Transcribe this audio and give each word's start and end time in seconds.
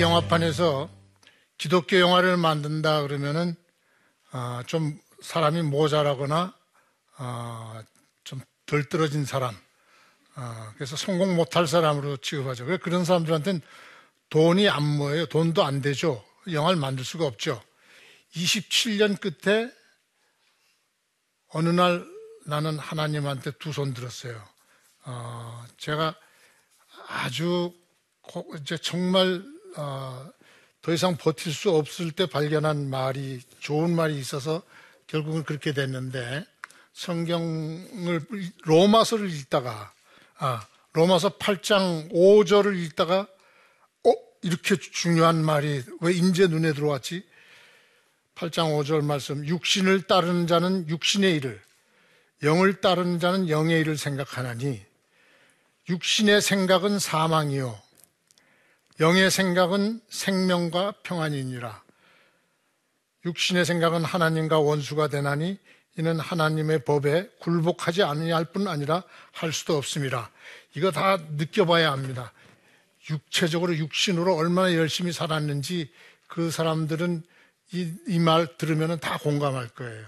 영화판에서 0.00 0.90
기독교 1.56 1.98
영화를 1.98 2.36
만든다 2.36 3.02
그러면은 3.02 3.54
어, 4.32 4.60
좀 4.66 4.98
사람이 5.22 5.62
모자라거나 5.62 6.54
어, 7.18 7.80
좀덜 8.24 8.88
떨어진 8.88 9.24
사람, 9.24 9.56
어, 10.36 10.72
그래서 10.74 10.94
성공 10.96 11.34
못할 11.34 11.66
사람으로 11.66 12.18
취급하죠. 12.18 12.64
그래서 12.64 12.82
그런 12.82 13.04
사람들한테는 13.04 13.60
돈이 14.30 14.68
안 14.68 14.82
모여요. 14.84 15.26
돈도 15.26 15.64
안 15.64 15.80
되죠. 15.80 16.24
영화를 16.52 16.78
만들 16.78 17.04
수가 17.04 17.26
없죠. 17.26 17.60
27년 18.34 19.18
끝에 19.20 19.70
어느 21.48 21.68
날 21.70 22.06
나는 22.46 22.78
하나님한테 22.78 23.52
두 23.52 23.70
손 23.72 23.94
들었어요. 23.94 24.40
어, 25.06 25.64
제가 25.78 26.14
아주 27.08 27.74
고- 28.22 28.46
이제 28.60 28.76
정말 28.76 29.42
어, 29.76 30.30
더 30.82 30.92
이상 30.92 31.16
버틸 31.16 31.52
수 31.52 31.70
없을 31.70 32.12
때 32.12 32.26
발견한 32.26 32.88
말이 32.88 33.40
좋은 33.60 33.94
말이 33.94 34.18
있어서 34.18 34.62
결국은 35.06 35.44
그렇게 35.44 35.72
됐는데 35.72 36.44
성경을 36.92 38.20
로마서를 38.64 39.30
읽다가 39.30 39.92
아, 40.38 40.66
로마서 40.92 41.38
8장 41.38 42.12
5절을 42.12 42.76
읽다가 42.84 43.26
어 44.04 44.12
이렇게 44.42 44.76
중요한 44.76 45.44
말이 45.44 45.82
왜 46.00 46.12
인제 46.12 46.46
눈에 46.46 46.72
들어왔지? 46.72 47.24
8장 48.34 48.78
5절 48.78 49.04
말씀 49.04 49.46
육신을 49.46 50.02
따르는 50.02 50.46
자는 50.46 50.88
육신의 50.88 51.36
일을 51.36 51.60
영을 52.44 52.80
따르는 52.80 53.18
자는 53.18 53.48
영의 53.48 53.80
일을 53.80 53.98
생각하나니 53.98 54.80
육신의 55.88 56.40
생각은 56.40 56.98
사망이요 56.98 57.87
영의 59.00 59.30
생각은 59.30 60.00
생명과 60.08 60.94
평안이니라. 61.02 61.82
육신의 63.24 63.64
생각은 63.64 64.04
하나님과 64.04 64.58
원수가 64.58 65.08
되나니 65.08 65.58
이는 65.96 66.18
하나님의 66.18 66.84
법에 66.84 67.28
굴복하지 67.40 68.02
아니할 68.02 68.46
뿐 68.46 68.68
아니라 68.68 69.02
할 69.32 69.52
수도 69.52 69.76
없습니다. 69.76 70.30
이거 70.74 70.90
다 70.90 71.16
느껴봐야 71.36 71.92
합니다. 71.92 72.32
육체적으로 73.10 73.76
육신으로 73.76 74.34
얼마나 74.36 74.74
열심히 74.74 75.12
살았는지 75.12 75.92
그 76.26 76.50
사람들은 76.50 77.22
이 77.72 78.18
말 78.18 78.56
들으면 78.56 78.98
다 78.98 79.18
공감할 79.18 79.68
거예요. 79.68 80.06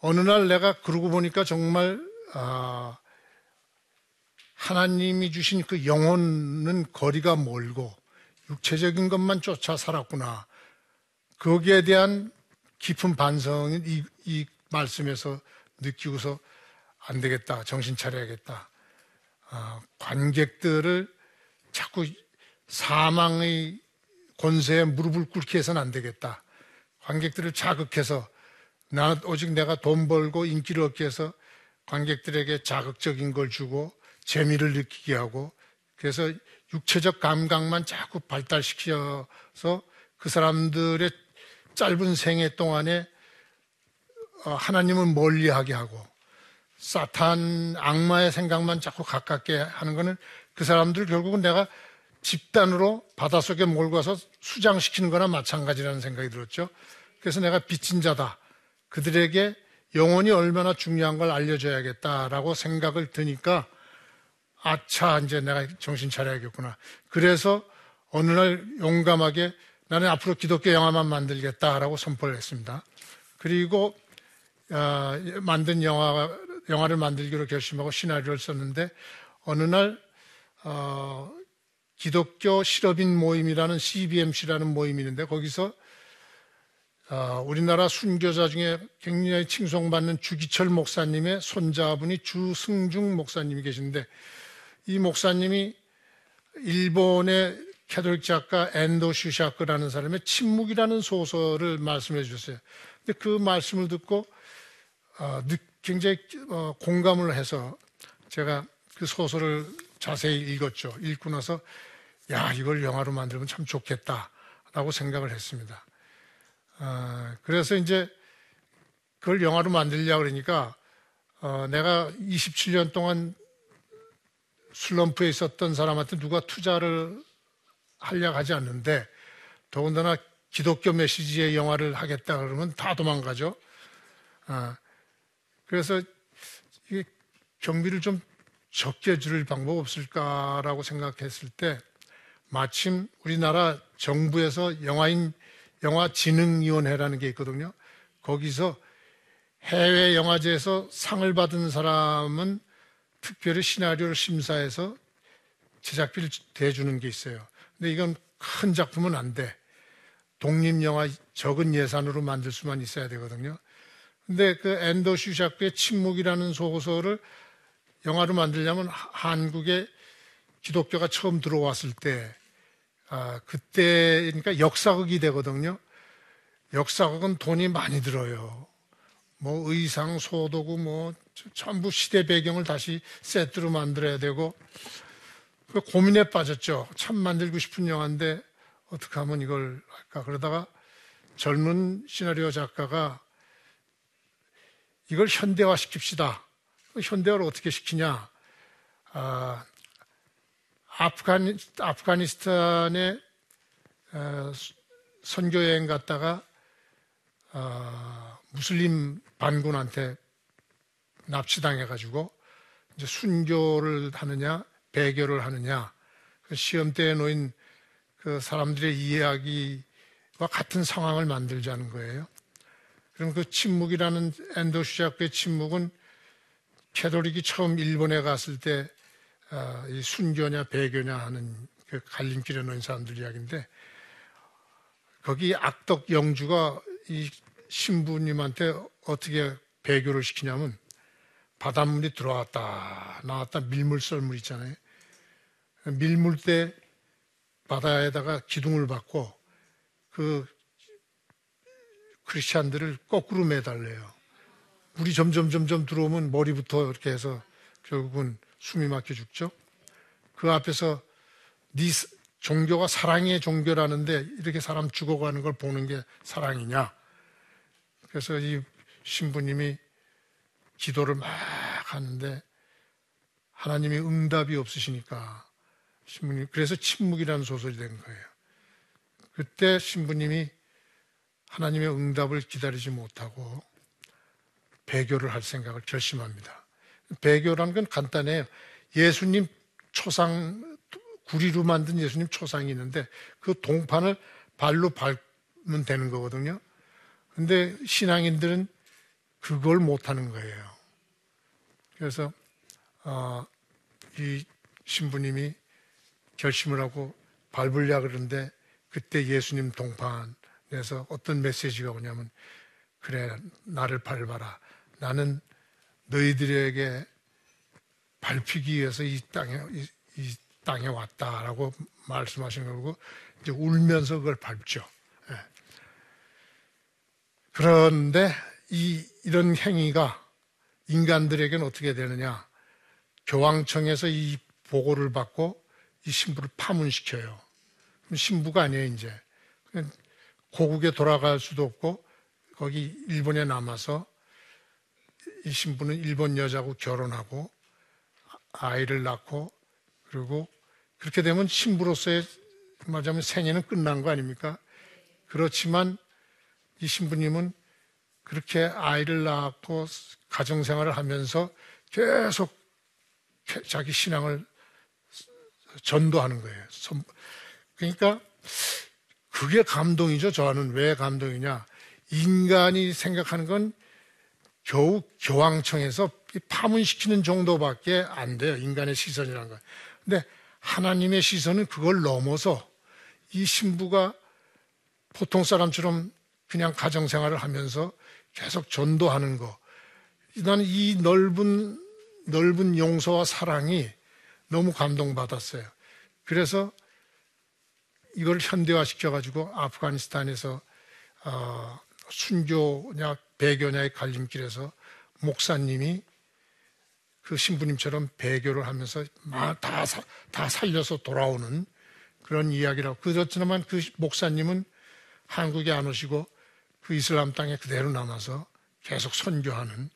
어느 0.00 0.20
날 0.20 0.46
내가 0.48 0.80
그러고 0.82 1.10
보니까 1.10 1.44
정말 1.44 2.00
아, 2.34 2.98
하나님이 4.58 5.30
주신 5.30 5.62
그 5.62 5.86
영혼은 5.86 6.92
거리가 6.92 7.36
멀고 7.36 7.94
육체적인 8.50 9.08
것만 9.08 9.40
쫓아 9.40 9.76
살았구나. 9.76 10.46
거기에 11.38 11.82
대한 11.82 12.32
깊은 12.80 13.14
반성이 13.14 13.80
이, 13.86 14.04
이 14.24 14.46
말씀에서 14.70 15.40
느끼고서 15.80 16.40
안 17.06 17.20
되겠다. 17.20 17.62
정신 17.62 17.96
차려야겠다. 17.96 18.68
아, 19.50 19.80
관객들을 20.00 21.08
자꾸 21.70 22.04
사망의 22.66 23.80
권세에 24.38 24.84
무릎을 24.84 25.26
꿇게 25.26 25.58
해서는 25.58 25.80
안 25.80 25.92
되겠다. 25.92 26.42
관객들을 27.02 27.52
자극해서 27.52 28.28
나는 28.90 29.22
오직 29.24 29.52
내가 29.52 29.76
돈 29.76 30.08
벌고 30.08 30.46
인기를 30.46 30.82
얻기 30.82 31.04
위해서 31.04 31.32
관객들에게 31.86 32.64
자극적인 32.64 33.32
걸 33.32 33.50
주고 33.50 33.96
재미를 34.28 34.74
느끼게 34.74 35.14
하고 35.14 35.50
그래서 35.96 36.30
육체적 36.74 37.18
감각만 37.18 37.86
자꾸 37.86 38.20
발달시켜서 38.20 39.82
그 40.18 40.28
사람들의 40.28 41.10
짧은 41.74 42.14
생애 42.14 42.54
동안에 42.54 43.08
어, 44.44 44.54
하나님을 44.54 45.06
멀리하게 45.14 45.72
하고 45.72 46.06
사탄 46.76 47.74
악마의 47.78 48.30
생각만 48.30 48.82
자꾸 48.82 49.02
가깝게 49.02 49.56
하는 49.56 49.94
것은 49.94 50.18
그 50.54 50.64
사람들 50.64 51.06
결국은 51.06 51.40
내가 51.40 51.66
집단으로 52.20 53.02
바닷속에 53.16 53.64
몰고 53.64 53.96
가서 53.96 54.14
수장시키는 54.40 55.08
거나 55.08 55.26
마찬가지라는 55.26 56.02
생각이 56.02 56.28
들었죠. 56.28 56.68
그래서 57.20 57.40
내가 57.40 57.60
빚진 57.60 58.02
자다. 58.02 58.36
그들에게 58.90 59.56
영혼이 59.94 60.30
얼마나 60.30 60.74
중요한 60.74 61.16
걸 61.16 61.30
알려줘야겠다라고 61.30 62.52
생각을 62.52 63.10
드니까 63.10 63.66
아차, 64.62 65.18
이제 65.20 65.40
내가 65.40 65.66
정신 65.78 66.10
차려야겠구나. 66.10 66.76
그래서 67.08 67.64
어느 68.10 68.30
날 68.30 68.64
용감하게 68.80 69.52
나는 69.88 70.08
앞으로 70.08 70.34
기독교 70.34 70.72
영화만 70.72 71.06
만들겠다라고 71.06 71.96
선포를 71.96 72.36
했습니다. 72.36 72.84
그리고 73.38 73.96
어, 74.70 75.12
만든 75.40 75.82
영화, 75.82 76.28
영화를 76.68 76.96
만들기로 76.96 77.46
결심하고 77.46 77.90
시나리오를 77.90 78.38
썼는데 78.38 78.90
어느 79.44 79.62
날 79.62 79.98
어, 80.64 81.32
기독교 81.96 82.62
실업인 82.62 83.16
모임이라는 83.16 83.78
CBMC라는 83.78 84.66
모임이 84.66 85.02
있는데 85.02 85.24
거기서 85.24 85.72
어, 87.10 87.42
우리나라 87.46 87.88
순교자 87.88 88.48
중에 88.48 88.78
굉장히 89.00 89.46
칭송받는 89.48 90.20
주기철 90.20 90.68
목사님의 90.68 91.40
손자분이 91.40 92.18
주승중 92.18 93.16
목사님이 93.16 93.62
계신데 93.62 94.06
이 94.88 94.98
목사님이 94.98 95.76
일본의 96.60 97.62
캐톨릭 97.88 98.22
작가 98.22 98.70
엔도 98.72 99.12
슈사쿠라는 99.12 99.90
사람의 99.90 100.20
침묵이라는 100.24 101.02
소설을 101.02 101.76
말씀해 101.76 102.24
주셨어요. 102.24 102.56
근데 103.04 103.18
그 103.18 103.28
말씀을 103.28 103.88
듣고 103.88 104.26
어, 105.18 105.42
굉장히 105.82 106.16
어, 106.48 106.74
공감을 106.80 107.34
해서 107.34 107.76
제가 108.30 108.64
그 108.96 109.04
소설을 109.04 109.66
자세히 109.98 110.40
읽었죠. 110.54 110.94
읽고 111.02 111.28
나서 111.28 111.60
야 112.30 112.54
이걸 112.54 112.82
영화로 112.82 113.12
만들면 113.12 113.46
참 113.46 113.66
좋겠다라고 113.66 114.90
생각을 114.90 115.32
했습니다. 115.32 115.84
어, 116.78 117.34
그래서 117.42 117.74
이제 117.74 118.08
그걸 119.18 119.42
영화로 119.42 119.68
만들려고 119.68 120.22
그러니까 120.22 120.74
어, 121.42 121.66
내가 121.68 122.10
27년 122.12 122.94
동안 122.94 123.34
슬럼프에 124.78 125.28
있었던 125.28 125.74
사람한테 125.74 126.18
누가 126.20 126.38
투자를 126.38 127.20
하려고 127.98 128.36
하지 128.36 128.52
않는데 128.54 129.06
더군다나 129.72 130.16
기독교 130.50 130.92
메시지의 130.92 131.56
영화를 131.56 131.94
하겠다 131.94 132.38
그러면 132.38 132.72
다 132.76 132.94
도망가죠. 132.94 133.56
어, 134.46 134.76
그래서 135.66 136.00
이 136.92 137.02
경비를 137.58 138.00
좀 138.00 138.20
적게 138.70 139.18
줄 139.18 139.44
방법 139.44 139.78
없을까라고 139.78 140.84
생각했을 140.84 141.48
때 141.50 141.78
마침 142.48 143.08
우리나라 143.24 143.80
정부에서 143.96 144.84
영화인 144.84 145.32
영화진흥위원회라는 145.82 147.18
게 147.18 147.28
있거든요. 147.30 147.72
거기서 148.22 148.76
해외 149.64 150.14
영화제에서 150.14 150.88
상을 150.92 151.34
받은 151.34 151.68
사람은 151.68 152.60
특별히 153.28 153.60
시나리오를 153.60 154.14
심사해서 154.14 154.96
제작비를 155.82 156.30
대주는 156.54 156.98
게 156.98 157.08
있어요. 157.08 157.46
근데 157.76 157.92
이건 157.92 158.16
큰 158.38 158.72
작품은 158.72 159.14
안 159.14 159.34
돼. 159.34 159.54
독립영화 160.38 161.08
적은 161.34 161.74
예산으로 161.74 162.22
만들 162.22 162.50
수만 162.52 162.80
있어야 162.80 163.06
되거든요. 163.08 163.58
근데 164.26 164.56
그 164.56 164.70
엔더 164.70 165.16
슈샤크의 165.16 165.74
침묵이라는 165.74 166.54
소설을 166.54 167.18
영화로 168.06 168.32
만들려면 168.32 168.88
한국에 168.88 169.86
기독교가 170.62 171.08
처음 171.08 171.42
들어왔을 171.42 171.92
때, 172.00 172.34
아, 173.10 173.40
그때, 173.44 174.30
그러니까 174.32 174.58
역사극이 174.58 175.18
되거든요. 175.20 175.78
역사극은 176.72 177.36
돈이 177.36 177.68
많이 177.68 178.00
들어요. 178.00 178.66
뭐 179.36 179.70
의상, 179.70 180.18
소도구, 180.18 180.78
뭐 180.78 181.12
전부 181.54 181.90
시대 181.90 182.26
배경을 182.26 182.64
다시 182.64 183.00
세트로 183.22 183.70
만들어야 183.70 184.18
되고 184.18 184.54
그 185.72 185.80
고민에 185.80 186.30
빠졌죠. 186.30 186.88
참 186.96 187.16
만들고 187.16 187.58
싶은 187.58 187.88
영화인데 187.88 188.42
어떻게 188.90 189.18
하면 189.20 189.40
이걸 189.42 189.82
할까 189.88 190.24
그러다가 190.24 190.66
젊은 191.36 192.04
시나리오 192.08 192.50
작가가 192.50 193.20
이걸 195.10 195.26
현대화 195.28 195.74
시킵시다. 195.74 196.40
현대화를 197.02 197.44
어떻게 197.44 197.70
시키냐? 197.70 198.28
아, 199.12 199.64
아프가니, 200.98 201.56
아프가니스탄에 201.78 203.20
어, 204.12 204.52
선교 205.22 205.62
여행 205.62 205.86
갔다가 205.86 206.42
어, 207.52 208.38
무슬림 208.50 209.20
반군한테 209.38 210.16
납치당해가지고 211.28 212.30
이제 212.96 213.06
순교를 213.06 214.10
하느냐 214.14 214.64
배교를 214.92 215.44
하느냐 215.44 215.92
그 216.42 216.54
시험대에 216.54 217.14
놓인 217.14 217.52
그 218.16 218.40
사람들의 218.40 218.98
이야기와 218.98 220.48
같은 220.50 220.82
상황을 220.82 221.26
만들자는 221.26 221.90
거예요. 221.90 222.26
그럼 223.14 223.34
그 223.34 223.48
침묵이라는 223.48 224.32
엔도 224.56 224.82
슈자크의 224.82 225.30
침묵은 225.30 225.90
캐톨릭이 226.92 227.42
처음 227.42 227.78
일본에 227.78 228.22
갔을 228.22 228.58
때이 228.58 228.86
어, 229.50 229.84
순교냐 230.02 230.64
배교냐 230.64 231.16
하는 231.16 231.68
그 231.86 232.00
갈림길에 232.04 232.62
놓인 232.62 232.80
사람들 232.80 233.18
이야기인데 233.18 233.66
거기 235.22 235.54
악덕 235.54 236.10
영주가 236.10 236.80
이 237.08 237.30
신부님한테 237.68 238.74
어떻게 239.06 239.54
배교를 239.82 240.22
시키냐면 240.22 240.76
바닷물이 241.58 242.14
들어왔다 242.14 243.22
나왔다 243.24 243.60
밀물 243.60 244.00
썰물 244.00 244.36
있잖아요. 244.36 244.74
밀물 245.84 246.36
때 246.36 246.74
바다에다가 247.68 248.40
기둥을 248.40 248.86
받고 248.86 249.32
그 250.10 250.46
크리스찬들을 252.24 252.98
거꾸로 253.08 253.44
매달래요. 253.44 254.12
물이 254.94 255.14
점점 255.14 255.50
점점 255.50 255.86
들어오면 255.86 256.30
머리부터 256.30 256.90
이렇게 256.90 257.10
해서 257.10 257.42
결국은 257.84 258.36
숨이 258.58 258.88
막혀 258.88 259.14
죽죠. 259.14 259.50
그 260.34 260.50
앞에서 260.50 261.00
네 261.72 261.90
종교가 262.40 262.86
사랑의 262.86 263.40
종교라는데 263.40 264.26
이렇게 264.38 264.60
사람 264.60 264.90
죽어가는 264.90 265.42
걸 265.42 265.52
보는 265.52 265.86
게 265.86 266.02
사랑이냐? 266.22 266.92
그래서 268.08 268.38
이 268.38 268.62
신부님이 269.02 269.76
기도를 270.78 271.16
막 271.16 271.26
하는데 271.92 272.42
하나님이 273.52 273.98
응답이 273.98 274.56
없으시니까 274.56 275.44
신부님 276.06 276.46
그래서 276.52 276.76
침묵이라는 276.76 277.44
소설이 277.44 277.76
된 277.76 277.96
거예요. 277.98 278.20
그때 279.32 279.78
신부님이 279.78 280.48
하나님의 281.50 281.88
응답을 281.88 282.40
기다리지 282.40 282.90
못하고 282.90 283.62
배교를 284.86 285.32
할 285.32 285.42
생각을 285.42 285.82
결심합니다. 285.82 286.66
배교라는 287.20 287.74
건 287.74 287.86
간단해요. 287.86 288.44
예수님 288.96 289.46
초상 289.92 290.78
구리로 291.24 291.62
만든 291.62 291.98
예수님 291.98 292.28
초상이 292.28 292.70
있는데 292.70 293.06
그 293.40 293.60
동판을 293.60 294.16
발로 294.56 294.90
밟으면 294.90 295.84
되는 295.86 296.10
거거든요. 296.10 296.58
근데 297.34 297.76
신앙인들은 297.86 298.66
그걸 299.40 299.78
못하는 299.78 300.30
거예요. 300.30 300.70
그래서 301.96 302.32
어, 303.04 303.46
이 304.18 304.44
신부님이 304.84 305.54
결심을 306.36 306.80
하고 306.80 307.14
밟으려 307.52 308.00
그러는데 308.00 308.50
그때 308.90 309.26
예수님 309.26 309.72
동판에서 309.72 311.06
어떤 311.08 311.42
메시지가 311.42 311.90
오냐면 311.90 312.30
그래 313.00 313.36
나를 313.64 313.98
밟아라 313.98 314.58
나는 314.98 315.40
너희들에게 316.06 317.06
밟히기 318.20 318.78
위해서 318.78 319.02
이 319.02 319.20
땅에 319.32 319.60
이, 319.72 319.86
이 320.16 320.36
땅에 320.64 320.86
왔다라고 320.88 321.72
말씀하신 322.08 322.64
거고 322.64 322.96
이제 323.40 323.52
울면서 323.52 324.18
그걸 324.18 324.36
밟죠. 324.36 324.84
예. 325.30 325.36
그런데 327.52 328.34
이 328.70 329.04
이런 329.24 329.56
행위가 329.56 330.26
인간들에게는 330.88 331.64
어떻게 331.64 331.94
되느냐? 331.94 332.46
교황청에서 333.26 334.08
이 334.08 334.38
보고를 334.68 335.12
받고 335.12 335.62
이 336.06 336.10
신부를 336.10 336.48
파문시켜요. 336.56 337.40
신부가 338.14 338.62
아니에요, 338.62 338.84
이제. 338.84 339.12
고국에 340.52 340.92
돌아갈 340.92 341.38
수도 341.38 341.64
없고 341.64 342.04
거기 342.56 342.94
일본에 343.08 343.44
남아서 343.44 344.06
이 345.44 345.52
신부는 345.52 345.96
일본 345.96 346.36
여자하고 346.38 346.74
결혼하고 346.74 347.50
아이를 348.52 349.02
낳고 349.02 349.52
그리고 350.04 350.48
그렇게 350.98 351.22
되면 351.22 351.46
신부로서의 351.46 352.26
말하자면 352.86 353.22
생애는 353.22 353.62
끝난 353.62 354.02
거 354.02 354.10
아닙니까? 354.10 354.58
그렇지만 355.26 355.98
이 356.80 356.86
신부님은 356.86 357.52
그렇게 358.28 358.64
아이를 358.64 359.24
낳고 359.24 359.86
가정생활을 360.28 360.96
하면서 360.96 361.50
계속 361.90 362.56
자기 363.66 363.92
신앙을 363.92 364.44
전도하는 365.82 366.42
거예요. 366.42 366.64
그러니까 367.76 368.20
그게 369.30 369.62
감동이죠. 369.62 370.32
저는 370.32 370.72
왜 370.72 370.94
감동이냐? 370.94 371.64
인간이 372.10 372.92
생각하는 372.92 373.46
건 373.46 373.72
겨우 374.64 375.02
교황청에서 375.20 376.10
파문시키는 376.48 377.22
정도밖에 377.22 378.04
안 378.06 378.36
돼요. 378.36 378.56
인간의 378.56 378.94
시선이라는 378.94 379.48
건. 379.48 379.58
근데 380.04 380.24
하나님의 380.60 381.22
시선은 381.22 381.66
그걸 381.66 382.02
넘어서 382.02 382.68
이 383.32 383.46
신부가 383.46 384.12
보통 385.14 385.44
사람처럼 385.44 386.12
그냥 386.48 386.74
가정생활을 386.74 387.36
하면서 387.38 387.92
계속 388.38 388.70
전도하는 388.70 389.36
거. 389.36 389.58
나는 390.36 390.64
이 390.64 390.96
넓은, 391.02 391.76
넓은 392.26 392.78
용서와 392.78 393.24
사랑이 393.24 393.90
너무 394.46 394.72
감동받았어요. 394.72 395.64
그래서 396.24 396.70
이걸 398.14 398.38
현대화 398.40 398.84
시켜 398.84 399.10
가지고 399.10 399.50
아프가니스탄에서 399.54 400.60
어, 401.24 401.80
순교냐 402.10 403.16
배교냐의 403.38 403.92
갈림길에서 403.92 404.72
목사님이 405.20 406.02
그 407.22 407.36
신부님처럼 407.36 408.08
배교를 408.16 408.66
하면서 408.66 409.04
다, 409.60 409.84
다 410.30 410.48
살려서 410.48 410.98
돌아오는 410.98 411.66
그런 412.22 412.52
이야기라고. 412.52 412.98
그렇지만 413.00 413.64
그 413.64 413.80
목사님은 413.96 414.64
한국에 415.26 415.72
안 415.72 415.86
오시고 415.86 416.26
그 416.88 416.94
이슬람 416.94 417.34
땅에 417.34 417.58
그대로 417.58 417.90
남아서 417.90 418.46
계속 418.82 419.14
선교하는 419.14 419.90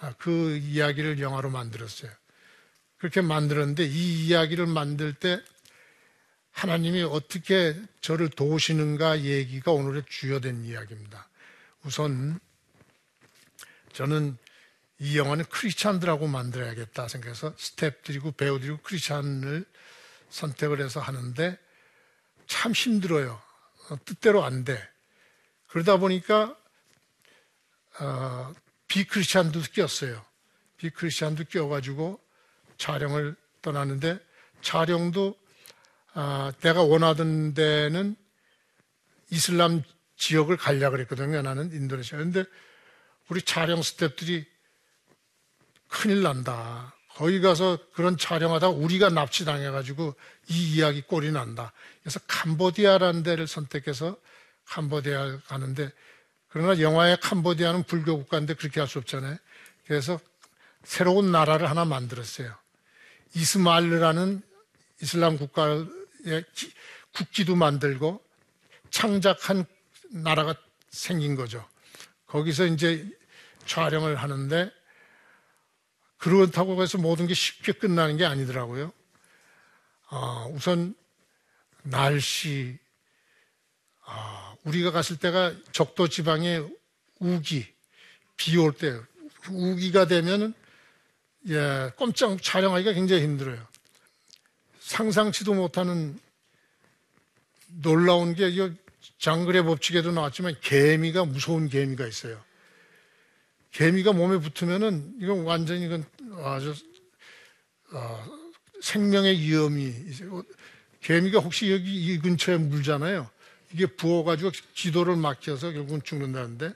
아, 0.00 0.12
그 0.18 0.58
이야기를 0.58 1.18
영화로 1.18 1.48
만들었어요. 1.48 2.12
그렇게 2.98 3.22
만들었는데 3.22 3.86
이 3.86 4.26
이야기를 4.26 4.66
만들 4.66 5.14
때 5.14 5.42
하나님이 6.50 7.02
어떻게 7.02 7.74
저를 8.02 8.28
도우시는가 8.28 9.22
얘기가 9.22 9.72
오늘의 9.72 10.02
주요된 10.06 10.66
이야기입니다. 10.66 11.26
우선 11.82 12.38
저는 13.94 14.36
이 14.98 15.16
영화는 15.16 15.46
크리스찬들하고 15.46 16.26
만들어야겠다 16.26 17.08
생각해서 17.08 17.54
스탭들이고 17.54 18.36
배우들이고 18.36 18.80
크리스찬을 18.82 19.64
선택을 20.28 20.82
해서 20.82 21.00
하는데 21.00 21.58
참 22.46 22.72
힘들어요. 22.72 23.40
어, 23.88 23.96
뜻대로 24.04 24.44
안 24.44 24.64
돼. 24.64 24.93
그러다 25.74 25.96
보니까 25.96 26.56
어, 27.98 28.54
비크리스찬도 28.86 29.60
꼈어요. 29.74 30.24
비크리스찬도 30.76 31.46
껴가지고 31.50 32.20
촬영을 32.78 33.34
떠나는데 33.60 34.20
촬영도 34.62 35.36
어, 36.14 36.52
내가 36.60 36.84
원하던 36.84 37.54
데는 37.54 38.14
이슬람 39.32 39.82
지역을 40.16 40.58
가려 40.58 40.90
그랬거든요. 40.90 41.42
나는 41.42 41.72
인도네시아. 41.72 42.18
근데 42.18 42.44
우리 43.28 43.42
촬영 43.42 43.80
스탭들이 43.80 44.46
큰일 45.88 46.22
난다. 46.22 46.94
거기 47.16 47.40
가서 47.40 47.80
그런 47.94 48.16
촬영하다 48.16 48.68
우리가 48.68 49.08
납치당해가지고 49.08 50.14
이 50.50 50.76
이야기 50.76 51.02
꼴이 51.02 51.32
난다. 51.32 51.72
그래서 52.00 52.20
캄보디아라는 52.28 53.24
데를 53.24 53.48
선택해서 53.48 54.16
캄보디아 54.66 55.38
가는데 55.46 55.90
그러나 56.48 56.80
영화의 56.80 57.18
캄보디아는 57.20 57.84
불교 57.84 58.16
국가인데 58.18 58.54
그렇게 58.54 58.80
할 58.80 58.88
수 58.88 58.98
없잖아요. 58.98 59.36
그래서 59.86 60.20
새로운 60.84 61.32
나라를 61.32 61.68
하나 61.68 61.84
만들었어요. 61.84 62.54
이스마일라는 63.34 64.42
이슬람 65.02 65.36
국가의 65.36 66.44
기- 66.54 66.72
국기도 67.12 67.56
만들고 67.56 68.22
창작한 68.90 69.64
나라가 70.10 70.54
생긴 70.90 71.34
거죠. 71.34 71.66
거기서 72.26 72.66
이제 72.66 73.08
촬영을 73.66 74.16
하는데 74.16 74.70
그렇다고 76.18 76.80
해서 76.82 76.98
모든 76.98 77.26
게 77.26 77.34
쉽게 77.34 77.72
끝나는 77.72 78.16
게 78.16 78.24
아니더라고요. 78.24 78.92
아, 80.08 80.46
우선 80.50 80.94
날씨, 81.82 82.78
아, 84.06 84.53
우리가 84.64 84.90
갔을 84.90 85.16
때가 85.16 85.54
적도 85.72 86.08
지방에 86.08 86.62
우기, 87.20 87.66
비 88.36 88.56
올 88.56 88.72
때, 88.72 88.98
우기가 89.50 90.06
되면은, 90.06 90.54
예, 91.48 91.92
꼼짝 91.96 92.42
촬영하기가 92.42 92.94
굉장히 92.94 93.22
힘들어요. 93.22 93.66
상상치도 94.80 95.54
못하는 95.54 96.18
놀라운 97.68 98.34
게, 98.34 98.48
이 98.48 98.72
장글의 99.18 99.64
법칙에도 99.64 100.12
나왔지만, 100.12 100.56
개미가, 100.60 101.26
무서운 101.26 101.68
개미가 101.68 102.06
있어요. 102.06 102.42
개미가 103.72 104.12
몸에 104.12 104.38
붙으면은, 104.38 105.14
이건 105.20 105.42
완전히 105.42 105.84
이건 105.84 106.04
아주, 106.42 106.74
아, 107.90 108.26
생명의 108.80 109.38
위험이. 109.38 109.94
개미가 111.00 111.40
혹시 111.40 111.70
여기 111.70 112.06
이 112.06 112.18
근처에 112.18 112.56
물잖아요. 112.56 113.30
이게 113.74 113.86
부어가지고 113.86 114.52
기도를 114.74 115.16
막혀서 115.16 115.72
결국은 115.72 116.00
죽는다는데. 116.04 116.72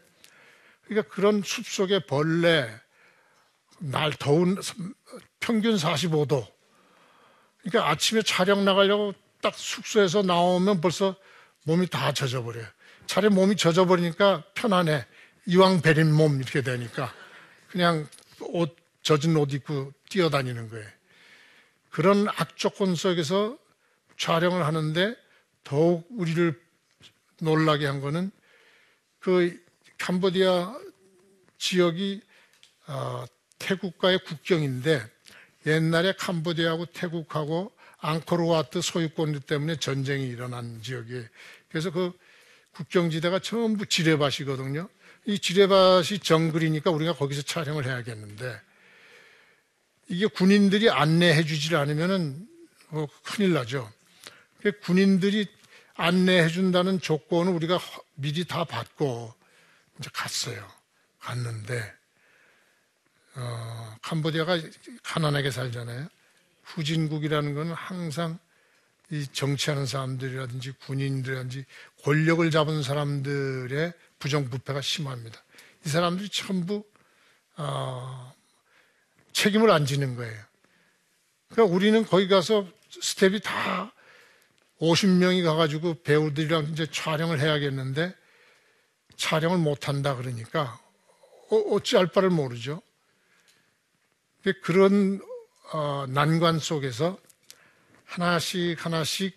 그러니까 0.84 1.14
그런 1.14 1.42
숲 1.44 1.64
속에 1.66 2.00
벌레, 2.00 2.68
날 3.78 4.12
더운 4.12 4.56
평균 5.38 5.76
45도. 5.76 6.44
그러니까 7.62 7.90
아침에 7.90 8.22
촬영 8.22 8.64
나가려고 8.64 9.14
딱 9.40 9.54
숙소에서 9.54 10.22
나오면 10.22 10.80
벌써 10.80 11.14
몸이 11.64 11.86
다 11.86 12.12
젖어버려요. 12.12 12.66
차라리 13.06 13.32
몸이 13.32 13.56
젖어버리니까 13.56 14.42
편안해. 14.54 15.06
이왕 15.46 15.82
베린 15.82 16.12
몸 16.12 16.40
이렇게 16.40 16.62
되니까 16.62 17.14
그냥 17.68 18.08
옷, 18.40 18.76
젖은 19.02 19.36
옷 19.36 19.54
입고 19.54 19.92
뛰어다니는 20.10 20.68
거예요. 20.68 20.88
그런 21.90 22.26
악조건 22.28 22.96
속에서 22.96 23.56
촬영을 24.16 24.66
하는데 24.66 25.14
더욱 25.62 26.08
우리를 26.10 26.67
놀라게 27.40 27.86
한 27.86 28.00
거는 28.00 28.30
그 29.18 29.58
캄보디아 29.98 30.78
지역이 31.58 32.22
어, 32.86 33.24
태국과의 33.58 34.24
국경인데 34.24 35.04
옛날에 35.66 36.12
캄보디아하고 36.12 36.86
태국하고 36.86 37.72
앙코르와트 37.98 38.80
소유권 38.80 39.40
때문에 39.40 39.76
전쟁이 39.76 40.28
일어난 40.28 40.80
지역이에요. 40.82 41.24
그래서 41.68 41.90
그 41.90 42.12
국경지대가 42.72 43.40
전부 43.40 43.86
지뢰밭이거든요. 43.86 44.88
이 45.26 45.38
지뢰밭이 45.38 46.20
정글이니까 46.20 46.90
우리가 46.90 47.14
거기서 47.14 47.42
촬영을 47.42 47.84
해야겠는데 47.84 48.60
이게 50.08 50.26
군인들이 50.26 50.88
안내해 50.88 51.44
주질 51.44 51.76
않으면은 51.76 52.46
어, 52.90 53.06
큰일 53.24 53.52
나죠. 53.52 53.92
그 54.62 54.72
군인들이 54.80 55.46
안내해 55.98 56.48
준다는 56.48 57.00
조건을 57.00 57.52
우리가 57.52 57.76
허- 57.76 58.02
미리 58.14 58.44
다 58.44 58.64
받고 58.64 59.34
이제 59.98 60.08
갔어요. 60.12 60.66
갔는데 61.18 61.92
어, 63.34 63.96
캄보디아가 64.02 64.58
가난하게 65.02 65.50
살잖아요. 65.50 66.08
후진국이라는 66.62 67.54
건 67.54 67.72
항상 67.72 68.38
이 69.10 69.26
정치하는 69.26 69.86
사람들이라든지 69.86 70.72
군인들이라든지 70.86 71.64
권력을 72.04 72.48
잡은 72.52 72.82
사람들의 72.82 73.92
부정부패가 74.20 74.80
심합니다. 74.80 75.42
이 75.84 75.88
사람들이 75.88 76.28
전부 76.28 76.84
어, 77.56 78.32
책임을 79.32 79.70
안 79.72 79.84
지는 79.84 80.14
거예요. 80.14 80.40
그러니까 81.48 81.74
우리는 81.74 82.04
거기 82.06 82.28
가서 82.28 82.68
스텝이 82.90 83.40
다 83.40 83.92
50명이 84.80 85.44
가가지고 85.44 86.02
배우들이랑 86.02 86.68
이제 86.72 86.86
촬영을 86.90 87.40
해야겠는데 87.40 88.14
촬영을 89.16 89.58
못 89.58 89.88
한다 89.88 90.14
그러니까 90.14 90.80
어, 91.50 91.56
어찌할 91.56 92.08
바를 92.08 92.30
모르죠. 92.30 92.82
그런 94.62 95.20
어, 95.72 96.06
난관 96.08 96.58
속에서 96.58 97.18
하나씩 98.04 98.84
하나씩 98.84 99.36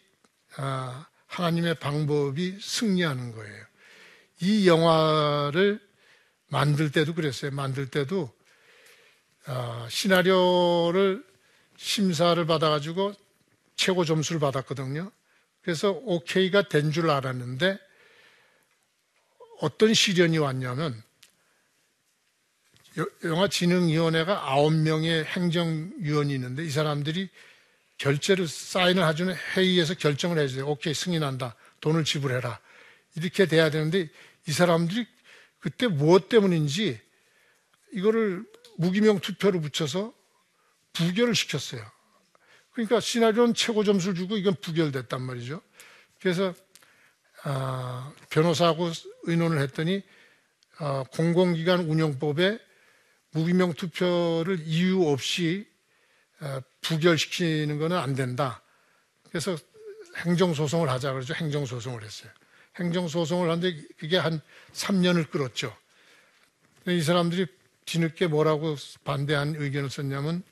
아, 0.58 1.08
하나님의 1.28 1.76
방법이 1.76 2.60
승리하는 2.62 3.34
거예요. 3.34 3.66
이 4.42 4.68
영화를 4.68 5.80
만들 6.48 6.92
때도 6.92 7.14
그랬어요. 7.14 7.52
만들 7.52 7.90
때도 7.90 8.32
아, 9.46 9.88
시나리오를 9.90 11.26
심사를 11.78 12.46
받아가지고 12.46 13.14
최고 13.76 14.06
점수를 14.06 14.40
받았거든요. 14.40 15.12
그래서 15.64 15.92
오케이가 15.92 16.68
된 16.70 16.92
줄 16.92 17.10
알았는데 17.10 17.78
어떤 19.60 19.94
시련이 19.94 20.38
왔냐면 20.40 21.02
여- 22.98 23.08
영화진흥위원회가 23.24 24.50
아홉 24.52 24.74
명의 24.74 25.24
행정위원이 25.24 26.34
있는데 26.34 26.66
이 26.66 26.70
사람들이 26.70 27.30
결제를 27.98 28.48
사인을 28.48 29.08
해주는 29.08 29.34
회의에서 29.56 29.94
결정을 29.94 30.40
해줘요. 30.40 30.68
오케이 30.68 30.94
승인한다. 30.94 31.56
돈을 31.82 32.04
지불해라. 32.04 32.60
이렇게 33.16 33.46
돼야 33.46 33.70
되는데 33.70 34.10
이 34.48 34.52
사람들이 34.52 35.06
그때 35.60 35.88
무엇 35.88 36.28
때문인지 36.28 37.00
이거를 37.94 38.44
무기명 38.78 39.20
투표로 39.20 39.62
붙여서 39.62 40.12
부결을 40.94 41.36
시켰어요. 41.36 41.86
그러니까 42.74 43.00
시나리오는 43.00 43.54
최고 43.54 43.84
점수를 43.84 44.16
주고 44.16 44.38
이건 44.38 44.56
부결됐단 44.56 45.22
말이죠. 45.22 45.62
그래서 46.20 46.54
아, 47.44 48.14
변호사하고 48.30 48.92
의논을 49.24 49.60
했더니 49.62 50.04
아, 50.78 51.04
공공기관 51.12 51.82
운영법에 51.82 52.60
무기명 53.32 53.74
투표를 53.74 54.60
이유 54.66 55.08
없이 55.08 55.68
아, 56.40 56.62
부결시키는 56.82 57.78
것은 57.78 57.98
안 57.98 58.16
된다. 58.16 58.62
그래서 59.30 59.56
행정소송을 60.18 60.90
하자 60.90 61.14
그러죠. 61.14 61.34
행정소송을 61.34 62.04
했어요. 62.04 62.32
행정소송을 62.80 63.50
하는데 63.50 63.82
그게 63.98 64.18
한 64.18 64.42
3년을 64.74 65.30
끌었죠. 65.30 65.76
이 66.88 67.02
사람들이 67.02 67.48
뒤늦게 67.86 68.28
뭐라고 68.28 68.76
반대한 69.04 69.56
의견을 69.58 69.90
썼냐면 69.90 70.44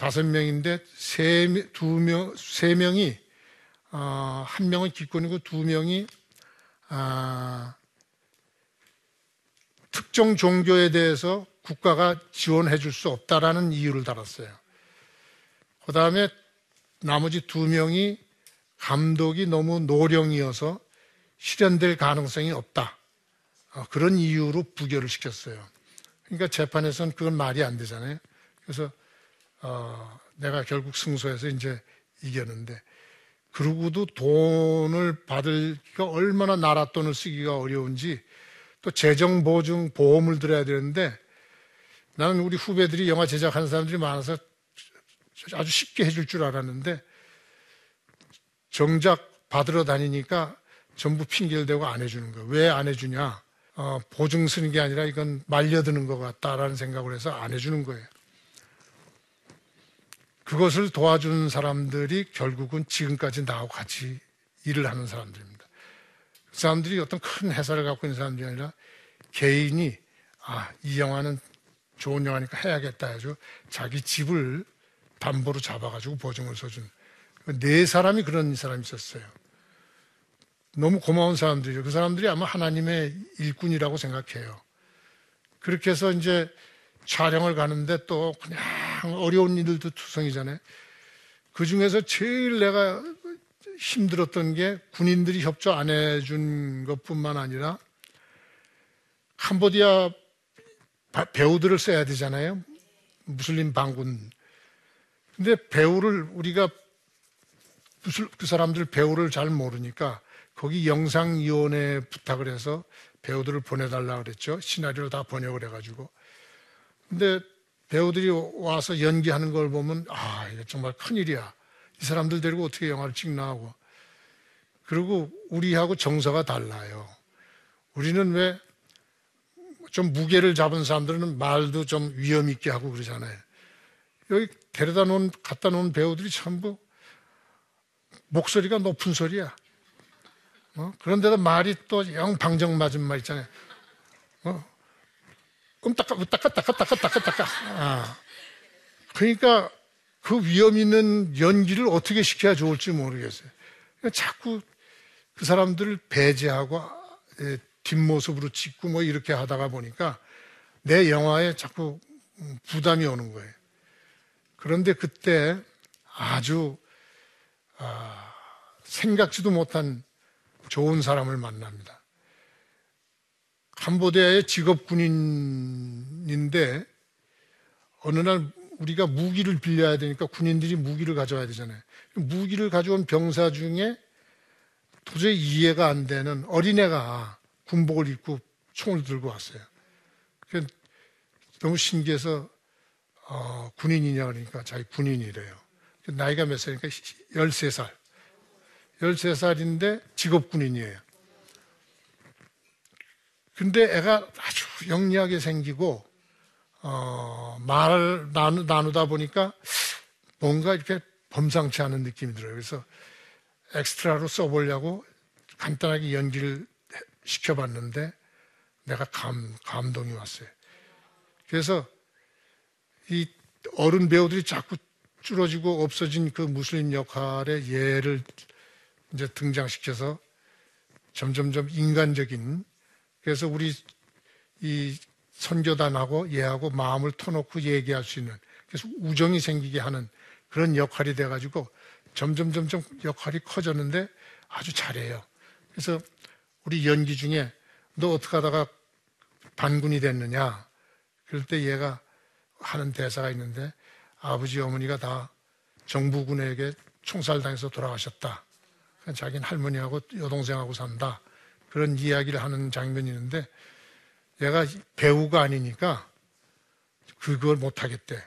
다섯 0.00 0.24
명인데 0.24 0.82
세, 0.96 1.68
두 1.74 1.84
명, 1.84 2.34
세 2.34 2.74
명이, 2.74 3.18
어, 3.92 4.44
한 4.48 4.70
명은 4.70 4.92
기권이고 4.92 5.40
두 5.40 5.58
명이, 5.58 6.06
아, 6.88 7.74
특정 9.90 10.36
종교에 10.36 10.90
대해서 10.90 11.44
국가가 11.60 12.18
지원해 12.32 12.78
줄 12.78 12.94
수 12.94 13.10
없다라는 13.10 13.72
이유를 13.72 14.02
달았어요. 14.02 14.48
그 15.84 15.92
다음에 15.92 16.30
나머지 17.00 17.42
두 17.46 17.66
명이 17.66 18.18
감독이 18.78 19.44
너무 19.44 19.80
노령이어서 19.80 20.80
실현될 21.36 21.98
가능성이 21.98 22.52
없다. 22.52 22.96
어, 23.74 23.84
그런 23.90 24.16
이유로 24.16 24.64
부결을 24.74 25.10
시켰어요. 25.10 25.62
그러니까 26.24 26.48
재판에서는 26.48 27.12
그건 27.16 27.36
말이 27.36 27.62
안 27.62 27.76
되잖아요. 27.76 28.16
그래서 28.64 28.90
어, 29.62 30.20
내가 30.36 30.62
결국 30.62 30.96
승소해서 30.96 31.48
이제 31.48 31.80
이겼는데 32.22 32.80
그러고도 33.52 34.06
돈을 34.06 35.24
받을기가 35.26 36.04
얼마나 36.04 36.56
나라 36.56 36.86
돈을 36.86 37.14
쓰기가 37.14 37.56
어려운지 37.58 38.20
또 38.82 38.90
재정 38.90 39.44
보증 39.44 39.90
보험을 39.92 40.38
들어야 40.38 40.64
되는데 40.64 41.16
나는 42.14 42.40
우리 42.40 42.56
후배들이 42.56 43.08
영화 43.08 43.26
제작하는 43.26 43.68
사람들이 43.68 43.98
많아서 43.98 44.36
아주 45.54 45.70
쉽게 45.70 46.04
해줄 46.04 46.26
줄 46.26 46.44
알았는데 46.44 47.02
정작 48.70 49.48
받으러 49.48 49.84
다니니까 49.84 50.56
전부 50.96 51.24
핑계를 51.24 51.66
대고 51.66 51.86
안 51.86 52.02
해주는 52.02 52.32
거예요. 52.32 52.46
왜 52.48 52.68
안 52.68 52.86
해주냐? 52.88 53.42
어, 53.76 53.98
보증 54.10 54.46
쓰는 54.46 54.70
게 54.70 54.80
아니라 54.80 55.04
이건 55.04 55.42
말려드는 55.46 56.06
것 56.06 56.18
같다라는 56.18 56.76
생각을 56.76 57.14
해서 57.14 57.30
안 57.30 57.52
해주는 57.52 57.82
거예요. 57.84 58.06
그것을 60.50 60.90
도와준 60.90 61.48
사람들이 61.48 62.32
결국은 62.32 62.84
지금까지 62.88 63.44
나하고 63.44 63.68
같이 63.68 64.18
일을 64.64 64.84
하는 64.84 65.06
사람들입니다. 65.06 65.64
그 66.50 66.56
사람들이 66.58 66.98
어떤 66.98 67.20
큰 67.20 67.52
회사를 67.52 67.84
갖고 67.84 68.08
있는 68.08 68.16
사람들이 68.16 68.48
아니라 68.48 68.72
개인이 69.30 69.96
아, 70.44 70.68
이 70.82 70.98
영화는 70.98 71.38
좋은 71.98 72.26
영화니까 72.26 72.58
해야겠다 72.64 73.06
해서 73.06 73.36
자기 73.68 74.02
집을 74.02 74.64
담보로 75.20 75.60
잡아가지고 75.60 76.16
보증을 76.16 76.56
써준 76.56 76.90
네 77.60 77.86
사람이 77.86 78.24
그런 78.24 78.56
사람이 78.56 78.82
있었어요. 78.82 79.22
너무 80.76 80.98
고마운 80.98 81.36
사람들이죠. 81.36 81.84
그 81.84 81.92
사람들이 81.92 82.26
아마 82.26 82.44
하나님의 82.44 83.14
일꾼이라고 83.38 83.96
생각해요. 83.96 84.60
그렇게 85.60 85.90
해서 85.92 86.10
이제 86.10 86.50
촬영을 87.04 87.54
가는데 87.54 88.04
또 88.06 88.34
그냥 88.42 88.58
어려운 89.04 89.56
일들도 89.56 89.90
투성이잖아요. 89.90 90.58
그 91.52 91.66
중에서 91.66 92.00
제일 92.02 92.58
내가 92.58 93.02
힘들었던 93.78 94.54
게 94.54 94.78
군인들이 94.92 95.40
협조 95.40 95.72
안 95.72 95.88
해준 95.90 96.84
것 96.84 97.02
뿐만 97.02 97.36
아니라 97.36 97.78
캄보디아 99.36 100.10
배우들을 101.32 101.78
써야 101.78 102.04
되잖아요. 102.04 102.62
무슬림 103.24 103.72
반군. 103.72 104.30
근데 105.34 105.56
배우를 105.68 106.28
우리가 106.34 106.68
그 108.36 108.46
사람들 108.46 108.86
배우를 108.86 109.30
잘 109.30 109.48
모르니까 109.50 110.20
거기 110.54 110.86
영상위원회 110.86 112.00
부탁을 112.10 112.48
해서 112.48 112.84
배우들을 113.22 113.60
보내달라 113.60 114.22
그랬죠. 114.22 114.60
시나리오를 114.60 115.10
다 115.10 115.22
번역을 115.22 115.64
해가지고. 115.64 116.08
근데 117.08 117.40
배우들이 117.90 118.30
와서 118.54 119.00
연기하는 119.00 119.52
걸 119.52 119.70
보면 119.70 120.06
아 120.08 120.48
이거 120.48 120.64
정말 120.64 120.92
큰일이야. 120.94 121.52
이 122.00 122.04
사람들 122.04 122.40
데리고 122.40 122.64
어떻게 122.64 122.88
영화를 122.88 123.14
찍나 123.14 123.46
하고. 123.46 123.74
그리고 124.84 125.30
우리하고 125.50 125.94
정서가 125.94 126.44
달라요. 126.44 127.08
우리는 127.94 128.32
왜 128.32 128.58
좀 129.90 130.12
무게를 130.12 130.54
잡은 130.54 130.84
사람들은 130.84 131.38
말도 131.38 131.84
좀 131.84 132.12
위험 132.16 132.48
있게 132.48 132.70
하고 132.70 132.90
그러잖아요. 132.90 133.36
여기 134.30 134.46
데려다 134.72 135.04
놓은 135.04 135.30
갖다 135.42 135.70
놓은 135.70 135.92
배우들이 135.92 136.30
전부 136.30 136.78
목소리가 138.28 138.78
높은 138.78 139.12
소리야. 139.12 139.54
어? 140.76 140.92
그런데도 141.02 141.36
말이 141.38 141.74
또 141.88 142.04
영 142.12 142.36
방정 142.38 142.78
맞은 142.78 143.00
말 143.00 143.18
있잖아요. 143.18 143.44
어? 144.44 144.64
끔따까, 145.80 146.14
으따까, 146.16 146.48
따까, 146.50 146.72
따까, 146.72 146.96
따까, 146.96 147.20
따까. 147.20 147.44
아. 147.68 148.18
그러니까 149.14 149.70
그 150.20 150.44
위험 150.44 150.76
있는 150.76 151.38
연기를 151.38 151.88
어떻게 151.88 152.22
시켜야 152.22 152.54
좋을지 152.54 152.90
모르겠어요. 152.90 153.48
그러니까 153.98 154.22
자꾸 154.22 154.60
그 155.34 155.44
사람들을 155.44 155.98
배제하고 156.08 156.82
예, 157.40 157.58
뒷모습으로 157.84 158.50
찍고 158.50 158.88
뭐 158.88 159.02
이렇게 159.02 159.32
하다가 159.32 159.68
보니까 159.68 160.18
내 160.82 161.10
영화에 161.10 161.56
자꾸 161.56 161.98
부담이 162.66 163.06
오는 163.06 163.32
거예요. 163.32 163.50
그런데 164.56 164.92
그때 164.92 165.58
아주 166.14 166.76
아, 167.78 168.34
생각지도 168.84 169.50
못한 169.50 170.02
좋은 170.68 171.00
사람을 171.00 171.38
만납니다. 171.38 171.99
캄보디아의 173.80 174.44
직업 174.44 174.86
군인인데 174.86 176.84
어느 178.00 178.18
날 178.18 178.50
우리가 178.78 179.06
무기를 179.06 179.58
빌려야 179.58 179.96
되니까 179.98 180.26
군인들이 180.26 180.76
무기를 180.76 181.14
가져와야 181.14 181.46
되잖아요. 181.46 181.80
무기를 182.14 182.70
가져온 182.70 183.06
병사 183.06 183.50
중에 183.52 183.96
도저히 185.04 185.36
이해가 185.36 185.88
안 185.88 186.06
되는 186.06 186.44
어린애가 186.46 187.38
군복을 187.66 188.08
입고 188.08 188.38
총을 188.72 189.04
들고 189.04 189.28
왔어요. 189.28 189.60
너무 191.60 191.76
신기해서 191.76 192.48
어, 193.28 193.70
군인이냐 193.76 194.26
그러니까 194.26 194.64
자기 194.64 194.84
군인이래요. 194.84 195.56
나이가 196.08 196.44
몇 196.46 196.58
살이니까 196.58 196.88
13살. 196.88 197.90
13살인데 199.00 200.02
직업 200.16 200.50
군인이에요. 200.50 200.98
근데 203.60 203.82
애가 203.82 204.26
아주 204.38 204.88
영리하게 204.88 205.38
생기고 205.38 206.02
어, 206.80 207.58
말을 207.60 208.32
나누, 208.32 208.62
나누다 208.62 209.04
보니까 209.04 209.52
뭔가 210.38 210.74
이렇게 210.74 210.98
범상치 211.28 211.82
않은 211.82 212.02
느낌이 212.02 212.32
들어요. 212.32 212.52
그래서 212.52 212.82
엑스트라로 213.74 214.28
써보려고 214.28 215.04
간단하게 215.58 216.14
연기를 216.14 216.66
시켜봤는데 217.26 218.10
내가 218.84 219.04
감, 219.04 219.54
감동이 219.66 220.14
왔어요. 220.14 220.48
그래서 221.50 221.86
이 223.10 223.28
어른 223.76 224.08
배우들이 224.08 224.42
자꾸 224.42 224.78
줄어지고 225.20 225.84
없어진 225.84 226.30
그 226.30 226.40
무슬림 226.40 226.94
역할의 226.94 227.70
예를 227.70 228.24
이제 229.12 229.26
등장시켜서 229.26 230.18
점점점 231.12 231.68
인간적인 231.68 232.69
그래서 233.22 233.46
우리 233.46 233.72
이 234.60 234.98
선교단하고 235.32 236.32
얘하고 236.32 236.70
마음을 236.70 237.12
터놓고 237.12 237.62
얘기할 237.62 238.04
수 238.04 238.18
있는 238.18 238.36
그래서 238.68 238.88
우정이 238.98 239.40
생기게 239.40 239.80
하는 239.80 240.08
그런 240.48 240.76
역할이 240.76 241.14
돼가지고 241.14 241.66
점점 242.14 242.52
점점 242.52 242.82
역할이 243.04 243.40
커졌는데 243.40 244.08
아주 244.48 244.72
잘해요. 244.72 245.22
그래서 245.72 246.00
우리 246.64 246.86
연기 246.86 247.16
중에 247.16 247.52
너 247.94 248.12
어떻게 248.12 248.36
하다가 248.36 248.66
반군이 249.56 250.00
됐느냐? 250.00 250.66
그럴 251.26 251.44
때 251.44 251.62
얘가 251.62 252.00
하는 252.58 252.92
대사가 252.92 253.30
있는데 253.30 253.72
아버지 254.20 254.60
어머니가 254.60 254.98
다 254.98 255.32
정부군에게 255.86 256.72
총살당해서 257.02 257.70
돌아가셨다. 257.70 258.44
자기는 259.14 259.42
할머니하고 259.42 260.00
여동생하고 260.16 260.72
산다. 260.72 261.20
그런 261.70 261.98
이야기를 261.98 262.42
하는 262.42 262.70
장면이 262.70 263.08
있는데 263.08 263.46
얘가 264.42 264.66
배우가 264.96 265.42
아니니까 265.42 266.08
그걸 267.18 267.56
못하겠대. 267.56 268.22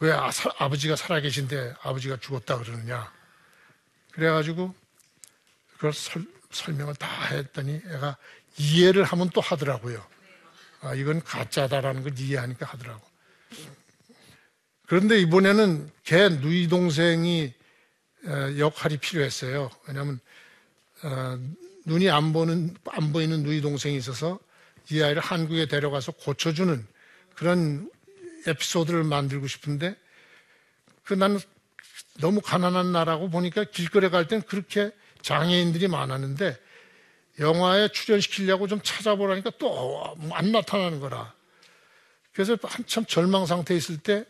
왜 0.00 0.12
아, 0.12 0.30
버지가 0.68 0.96
살아계신데 0.96 1.74
아버지가 1.82 2.16
죽었다 2.20 2.58
그러느냐. 2.58 3.12
그래가지고 4.12 4.74
그걸 5.74 5.92
설, 5.92 6.24
설명을 6.50 6.94
다 6.94 7.08
했더니 7.26 7.80
애가 7.86 8.16
이해를 8.56 9.04
하면 9.04 9.30
또 9.30 9.40
하더라고요. 9.40 10.04
아, 10.80 10.94
이건 10.94 11.22
가짜다라는 11.22 12.02
걸 12.02 12.18
이해하니까 12.18 12.66
하더라고. 12.66 13.06
그런데 14.86 15.20
이번에는 15.20 15.90
걔 16.04 16.28
누이 16.28 16.68
동생이 16.68 17.52
어, 18.24 18.58
역할이 18.58 18.98
필요했어요. 18.98 19.70
왜냐하면 19.86 20.20
어, 21.02 21.38
눈이 21.90 22.08
안 22.08 22.32
보는 22.32 22.76
안 22.86 23.12
보이는 23.12 23.42
누이 23.42 23.60
동생이 23.60 23.96
있어서 23.96 24.38
이 24.92 25.02
아이를 25.02 25.20
한국에 25.20 25.66
데려가서 25.66 26.12
고쳐주는 26.12 26.86
그런 27.34 27.90
에피소드를 28.46 29.02
만들고 29.02 29.48
싶은데 29.48 29.96
그 31.02 31.14
나는 31.14 31.40
너무 32.20 32.40
가난한 32.40 32.92
나라고 32.92 33.28
보니까 33.28 33.64
길거리 33.64 34.08
갈 34.08 34.28
땐 34.28 34.40
그렇게 34.42 34.92
장애인들이 35.22 35.88
많았는데 35.88 36.56
영화에 37.40 37.88
출연시키려고 37.88 38.68
좀 38.68 38.80
찾아보라니까 38.82 39.50
또 39.58 40.14
안 40.30 40.52
나타나는 40.52 41.00
거라. 41.00 41.34
그래서 42.32 42.56
한참 42.62 43.04
절망 43.04 43.46
상태에 43.46 43.76
있을 43.76 43.98
때 43.98 44.24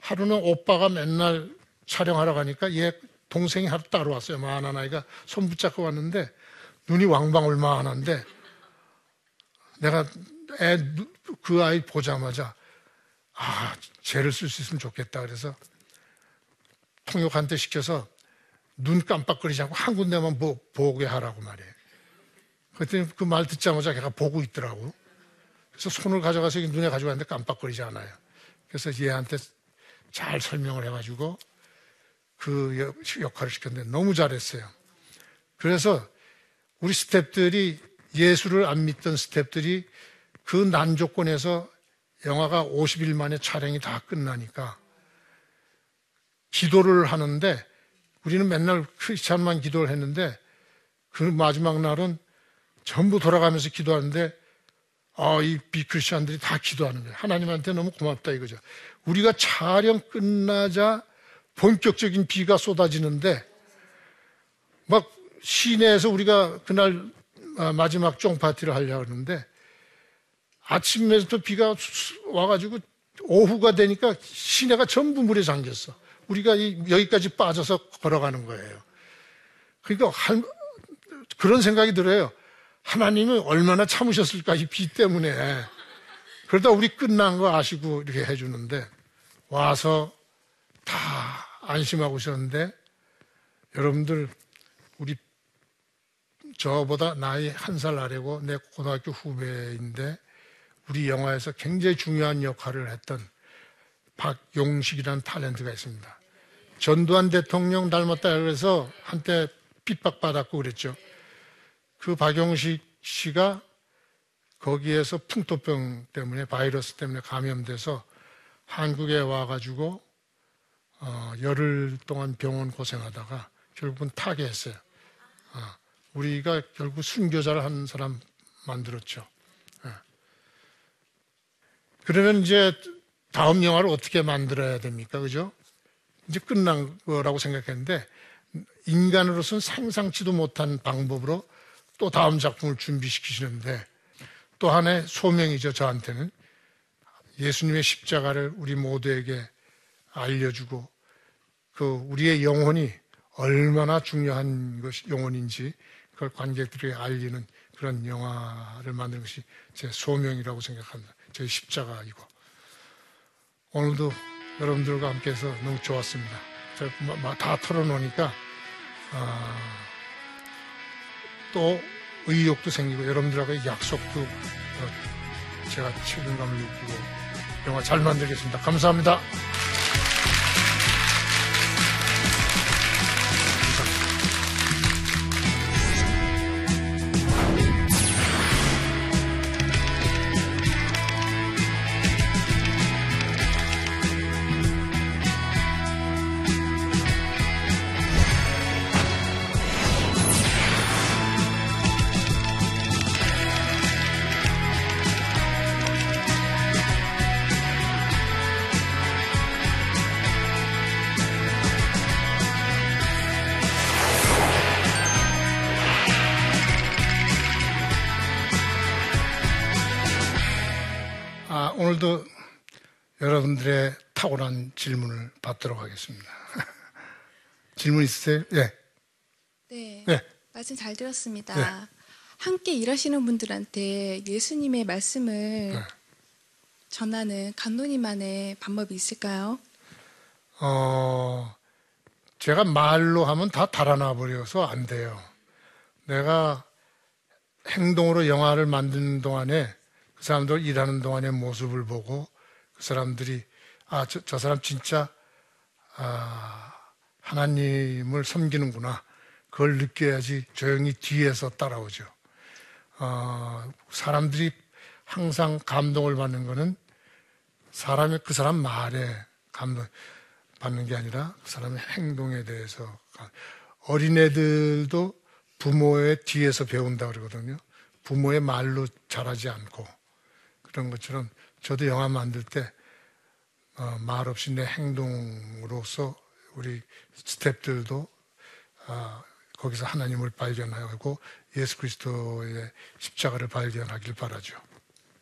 하루는 0.00 0.40
오빠가 0.42 0.88
맨날 0.88 1.50
촬영하러 1.86 2.32
가니까 2.32 2.72
얘 2.74 2.92
동생이 3.28 3.66
하루 3.66 3.82
따로 3.90 4.12
왔어요. 4.12 4.38
만한 4.38 4.76
아이가 4.78 5.04
손 5.26 5.48
붙잡고 5.50 5.82
왔는데 5.82 6.30
눈이 6.88 7.04
왕방울만한데 7.04 8.24
내가 9.80 10.04
애, 10.60 10.78
그 11.42 11.62
아이 11.62 11.84
보자마자 11.84 12.54
아, 13.34 13.76
죄를 14.02 14.32
쓸 14.32 14.48
수 14.48 14.62
있으면 14.62 14.78
좋겠다. 14.78 15.20
그래서 15.20 15.54
통역한테 17.06 17.56
시켜서 17.56 18.08
눈 18.76 19.04
깜빡거리지 19.04 19.62
않고 19.62 19.74
한 19.74 19.94
군데만 19.94 20.38
보, 20.38 20.58
보게 20.72 21.04
하라고 21.06 21.40
말이에요. 21.42 21.72
그랬더니 22.74 23.16
그 23.16 23.24
말 23.24 23.46
듣자마자 23.46 23.92
걔가 23.92 24.10
보고 24.10 24.42
있더라고. 24.42 24.94
그래서 25.70 25.90
손을 25.90 26.20
가져가서 26.20 26.60
눈에 26.60 26.88
가져갔는데 26.88 27.26
깜빡거리지 27.26 27.82
않아요. 27.82 28.08
그래서 28.68 28.92
얘한테 29.02 29.36
잘 30.10 30.40
설명을 30.40 30.84
해가지고 30.86 31.38
그 32.38 32.94
역할을 33.20 33.50
시켰는데 33.50 33.90
너무 33.90 34.14
잘했어요. 34.14 34.66
그래서 35.56 36.06
우리 36.80 36.92
스탭들이 36.92 37.78
예수를 38.14 38.66
안 38.66 38.84
믿던 38.84 39.14
스탭들이 39.14 39.84
그 40.44 40.56
난조건에서 40.56 41.68
영화가 42.24 42.64
50일 42.64 43.14
만에 43.14 43.38
촬영이 43.38 43.80
다 43.80 44.02
끝나니까 44.06 44.78
기도를 46.50 47.06
하는데 47.06 47.64
우리는 48.24 48.48
맨날 48.48 48.84
크리스찬만 48.98 49.60
기도를 49.60 49.90
했는데 49.90 50.38
그 51.10 51.22
마지막 51.22 51.80
날은 51.80 52.18
전부 52.84 53.18
돌아가면서 53.18 53.68
기도하는데 53.68 54.32
아, 55.18 55.40
이 55.42 55.58
비크리스찬들이 55.70 56.38
다 56.38 56.58
기도하는 56.58 57.00
거예요. 57.02 57.14
하나님한테 57.16 57.72
너무 57.72 57.90
고맙다 57.90 58.32
이거죠. 58.32 58.56
우리가 59.06 59.32
촬영 59.32 60.00
끝나자 60.10 61.02
본격적인 61.54 62.26
비가 62.26 62.58
쏟아지는데 62.58 63.42
막 64.86 65.10
시내에서 65.46 66.08
우리가 66.10 66.58
그날 66.64 67.04
아, 67.56 67.72
마지막 67.72 68.18
쫑 68.18 68.36
파티를 68.36 68.74
하려고 68.74 69.04
하는데 69.04 69.46
아침에부터 70.66 71.38
비가 71.38 71.76
와가지고 72.32 72.80
오후가 73.22 73.76
되니까 73.76 74.16
시내가 74.20 74.86
전부 74.86 75.22
물에 75.22 75.42
잠겼어. 75.42 75.94
우리가 76.26 76.58
여기까지 76.90 77.28
빠져서 77.30 77.90
걸어가는 78.02 78.44
거예요. 78.46 78.82
그러니까 79.82 80.10
할, 80.10 80.42
그런 81.38 81.62
생각이 81.62 81.94
들어요. 81.94 82.32
하나님은 82.82 83.40
얼마나 83.42 83.86
참으셨을까, 83.86 84.56
이 84.56 84.66
비 84.66 84.88
때문에. 84.88 85.32
그러다 86.48 86.70
우리 86.70 86.88
끝난 86.88 87.38
거 87.38 87.54
아시고 87.56 88.02
이렇게 88.02 88.24
해주는데, 88.24 88.84
와서 89.48 90.12
다 90.84 91.46
안심하고 91.62 92.16
있었는데, 92.18 92.72
여러분들, 93.76 94.28
우리 94.98 95.16
저보다 96.58 97.14
나이 97.14 97.48
한 97.48 97.78
살 97.78 97.98
아래고 97.98 98.40
내 98.42 98.56
고등학교 98.74 99.12
후배인데, 99.12 100.18
우리 100.88 101.08
영화에서 101.08 101.52
굉장히 101.52 101.96
중요한 101.96 102.42
역할을 102.42 102.90
했던 102.90 103.18
박용식이라는 104.16 105.22
탤런트가 105.22 105.72
있습니다. 105.72 106.20
전두환 106.78 107.28
대통령 107.30 107.90
닮았다 107.90 108.38
그래서 108.38 108.90
한때 109.02 109.48
핍박받았고 109.84 110.56
그랬죠. 110.56 110.94
그 111.98 112.14
박용식 112.14 112.82
씨가 113.02 113.60
거기에서 114.58 115.18
풍토병 115.28 116.06
때문에 116.12 116.44
바이러스 116.44 116.94
때문에 116.94 117.20
감염돼서 117.20 118.04
한국에 118.66 119.18
와가지고 119.18 120.02
어, 121.00 121.32
열흘 121.42 121.98
동안 122.06 122.34
병원 122.36 122.70
고생하다가 122.70 123.50
결국은 123.74 124.10
타계했어요. 124.14 124.74
어, 125.54 125.60
우리가 126.16 126.62
결국 126.74 127.02
순교자를 127.02 127.62
한 127.62 127.86
사람 127.86 128.18
만들었죠. 128.66 129.26
어. 129.84 129.94
그러면 132.04 132.42
이제 132.42 132.72
다음 133.32 133.62
영화를 133.62 133.90
어떻게 133.90 134.22
만들어야 134.22 134.80
됩니까? 134.80 135.20
그죠? 135.20 135.52
이제 136.28 136.40
끝난 136.40 136.98
거라고 137.04 137.38
생각했는데 137.38 138.06
인간으로서는 138.86 139.60
상상치도 139.60 140.32
못한 140.32 140.78
방법으로 140.78 141.46
또 141.98 142.10
다음 142.10 142.38
작품을 142.38 142.76
준비시키시는데 142.76 143.84
또 144.58 144.70
하나의 144.70 145.06
소명이죠, 145.06 145.72
저한테는. 145.72 146.30
예수님의 147.38 147.82
십자가를 147.82 148.54
우리 148.56 148.74
모두에게 148.74 149.46
알려주고 150.12 150.88
그 151.74 151.84
우리의 152.08 152.42
영혼이 152.42 152.90
얼마나 153.34 154.00
중요한 154.00 154.80
것이 154.80 155.04
영혼인지 155.10 155.74
그걸 156.16 156.30
관객들에게 156.30 156.94
알리는 156.94 157.46
그런 157.76 158.06
영화를 158.06 158.94
만드는 158.94 159.22
것이 159.22 159.42
제 159.74 159.88
소명이라고 159.92 160.60
생각합니다. 160.60 161.14
저희 161.32 161.46
십자가이고. 161.46 162.26
오늘도 163.72 164.10
여러분들과 164.60 165.10
함께해서 165.10 165.46
너무 165.62 165.80
좋았습니다. 165.82 166.34
다 167.38 167.56
털어놓으니까 167.56 168.32
아, 169.12 169.56
또 171.52 171.78
의욕도 172.26 172.70
생기고 172.70 173.06
여러분들하고의 173.06 173.66
약속도 173.66 174.20
어, 174.20 175.68
제가 175.70 175.94
책임감을 176.04 176.56
느끼고 176.56 176.92
영화 177.66 177.82
잘 177.82 178.00
만들겠습니다. 178.00 178.58
감사합니다. 178.60 179.20
받도록 225.46 225.78
하겠습니다. 225.78 226.26
질문 227.76 228.02
있으세요? 228.02 228.42
예. 228.54 228.72
네. 229.70 230.04
네. 230.06 230.20
말씀 230.52 230.74
잘 230.74 230.96
들었습니다. 230.96 231.54
네. 231.54 231.86
함께 232.38 232.74
일하시는 232.74 233.24
분들한테 233.24 234.24
예수님의 234.26 234.84
말씀을 234.84 235.32
네. 235.72 235.82
전하는 236.88 237.52
감독님만의 237.54 238.56
방법이 238.56 238.94
있을까요? 238.94 239.58
어, 240.60 241.54
제가 242.38 242.64
말로 242.64 243.24
하면 243.24 243.50
다 243.50 243.66
달아나 243.66 244.14
버려서 244.14 244.66
안 244.66 244.86
돼요. 244.86 245.22
내가 246.06 246.64
행동으로 247.68 248.26
영화를 248.26 248.66
만드는 248.66 249.22
동안에 249.22 249.72
그 250.14 250.24
사람들 250.24 250.64
일하는 250.64 251.02
동안의 251.02 251.32
모습을 251.32 251.84
보고 251.84 252.26
그 252.74 252.82
사람들이 252.82 253.44
아, 253.88 254.06
저, 254.06 254.20
저 254.20 254.38
사람 254.38 254.60
진짜 254.60 255.08
아, 255.96 256.72
하나님을 257.20 258.24
섬기는구나. 258.24 259.02
그걸 259.50 259.78
느껴야지 259.78 260.44
조용히 260.52 260.92
뒤에서 260.92 261.50
따라오죠. 261.50 262.04
어, 262.98 263.72
사람들이 263.90 264.52
항상 265.04 265.58
감동을 265.64 266.16
받는 266.16 266.46
거는 266.46 266.76
사람의 267.72 268.20
그 268.24 268.34
사람 268.34 268.56
말에 268.56 269.24
감동 269.52 269.86
받는 270.60 270.86
게 270.86 270.96
아니라 270.96 271.34
그 271.44 271.50
사람의 271.50 271.78
행동에 271.78 272.44
대해서 272.44 272.98
어린애들도 273.80 275.14
부모의 275.58 276.20
뒤에서 276.24 276.64
배운다 276.64 277.06
그러거든요. 277.08 277.56
부모의 278.04 278.40
말로 278.40 278.86
자라지 279.08 279.48
않고 279.48 279.86
그런 280.62 280.90
것처럼 280.90 281.28
저도 281.62 281.86
영화 281.86 282.08
만들 282.08 282.42
때 282.42 282.70
말 284.00 284.26
어, 284.26 284.30
없이 284.30 284.52
내 284.52 284.64
행동으로서 284.64 286.16
우리 286.54 286.80
스탭들도 287.14 288.08
어, 288.88 289.24
거기서 289.58 289.84
하나님을 289.86 290.30
발견하고 290.30 291.18
예수 291.56 291.76
그리스도의 291.78 292.70
십자가를 292.98 293.48
발견하길 293.48 294.14
바라죠. 294.14 294.56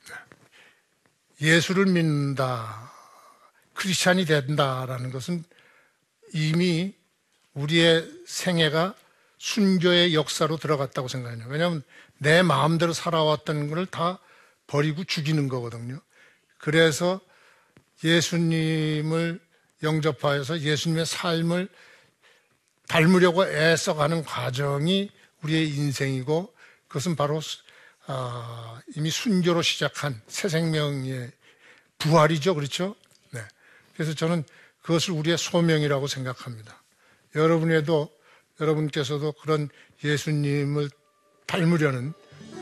네. 0.09 1.49
예수를 1.49 1.87
믿는다, 1.87 2.93
크리스찬이 3.75 4.25
된다라는 4.25 5.11
것은 5.11 5.45
이미 6.33 6.95
우리의 7.55 8.09
생애가 8.27 8.95
순교의 9.39 10.15
역사로 10.15 10.57
들어갔다고 10.57 11.09
생각해요. 11.09 11.47
왜냐하면 11.49 11.83
내 12.19 12.43
마음대로 12.43 12.93
살아왔던 12.93 13.69
것을 13.69 13.87
다 13.87 14.19
버리고 14.67 15.05
죽이는 15.05 15.49
거거든요. 15.49 16.01
그래서 16.59 17.21
예수님을 18.03 19.41
영접하여서 19.83 20.61
예수님의 20.61 21.07
삶을 21.07 21.69
닮으려고 22.89 23.47
애써가는 23.47 24.25
과정이 24.25 25.11
우리의 25.43 25.69
인생이고 25.69 26.53
그것은 26.89 27.17
바로 27.17 27.41
어, 28.07 28.79
이미 28.97 29.11
순교로 29.11 29.63
시작한 29.63 30.21
새 30.27 30.49
생명의 30.49 31.31
부활이죠. 31.99 32.55
그렇죠? 32.55 32.95
네. 33.31 33.41
그래서 33.95 34.15
저는 34.15 34.45
그것을 34.83 35.15
우리의 35.15 35.39
소명이라고 35.39 36.07
생각합니다. 36.07 36.83
여러분에도 37.35 38.11
여러분께서도 38.61 39.33
그런 39.33 39.69
예수님을 40.05 40.91
닮으려는 41.47 42.13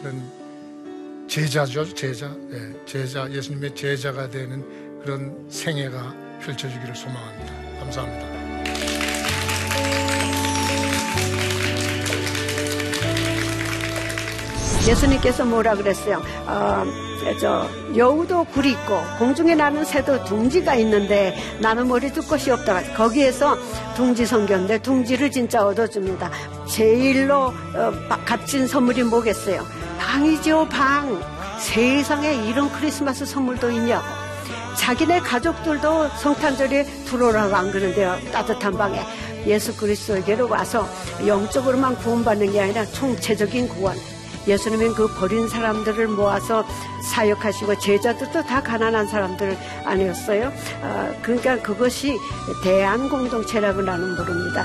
그런 0.00 1.26
제자죠, 1.28 1.94
제자. 1.94 2.28
네, 2.48 2.74
제자, 2.86 3.30
예수님의 3.30 3.74
제자가 3.74 4.30
되는 4.30 4.81
그런 5.02 5.46
생애가 5.50 6.14
펼쳐지기를 6.44 6.94
소망합니다. 6.94 7.52
감사합니다. 7.80 8.32
예수님께서 14.86 15.44
뭐라 15.44 15.76
그랬어요? 15.76 16.20
어, 16.46 16.84
저 17.40 17.68
여우도 17.96 18.44
굴이 18.46 18.70
있고 18.72 19.00
공중에 19.18 19.54
나는 19.54 19.84
새도 19.84 20.24
둥지가 20.24 20.74
있는데 20.76 21.36
나는 21.60 21.86
머리 21.86 22.10
둘 22.12 22.26
곳이 22.26 22.50
없다. 22.50 22.94
거기에서 22.94 23.56
둥지 23.94 24.26
성경인데 24.26 24.78
둥지를 24.78 25.30
진짜 25.30 25.64
얻어줍니다. 25.64 26.30
제일로 26.66 27.36
어, 27.46 27.92
바- 28.08 28.16
값진 28.24 28.66
선물이 28.66 29.04
뭐겠어요? 29.04 29.64
방이죠 29.98 30.66
방. 30.68 31.20
세상에 31.60 32.48
이런 32.48 32.68
크리스마스 32.72 33.24
선물도 33.24 33.70
있냐고. 33.70 34.21
자기네 34.82 35.20
가족들도 35.20 36.08
성탄절에 36.08 36.82
들어오라고 37.04 37.54
안 37.54 37.70
그러는데요. 37.70 38.18
따뜻한 38.32 38.76
방에 38.76 39.00
예수 39.46 39.76
그리스도에게로 39.76 40.48
와서 40.48 40.88
영적으로만 41.24 41.94
구원받는 41.98 42.50
게 42.50 42.60
아니라 42.60 42.84
총체적인 42.86 43.68
구원. 43.68 43.96
예수님은 44.48 44.94
그 44.94 45.06
버린 45.06 45.46
사람들을 45.46 46.08
모아서 46.08 46.66
사역하시고 47.12 47.78
제자들도 47.78 48.42
다 48.42 48.60
가난한 48.60 49.06
사람들 49.06 49.56
아니었어요. 49.84 50.52
어, 50.82 51.14
그러니까 51.22 51.62
그것이 51.62 52.18
대한 52.64 53.08
공동체라고 53.08 53.82
나는 53.82 54.16
부릅니다. 54.16 54.64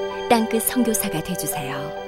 땅끝 0.31 0.63
선교사가 0.63 1.21
되주세요. 1.23 2.00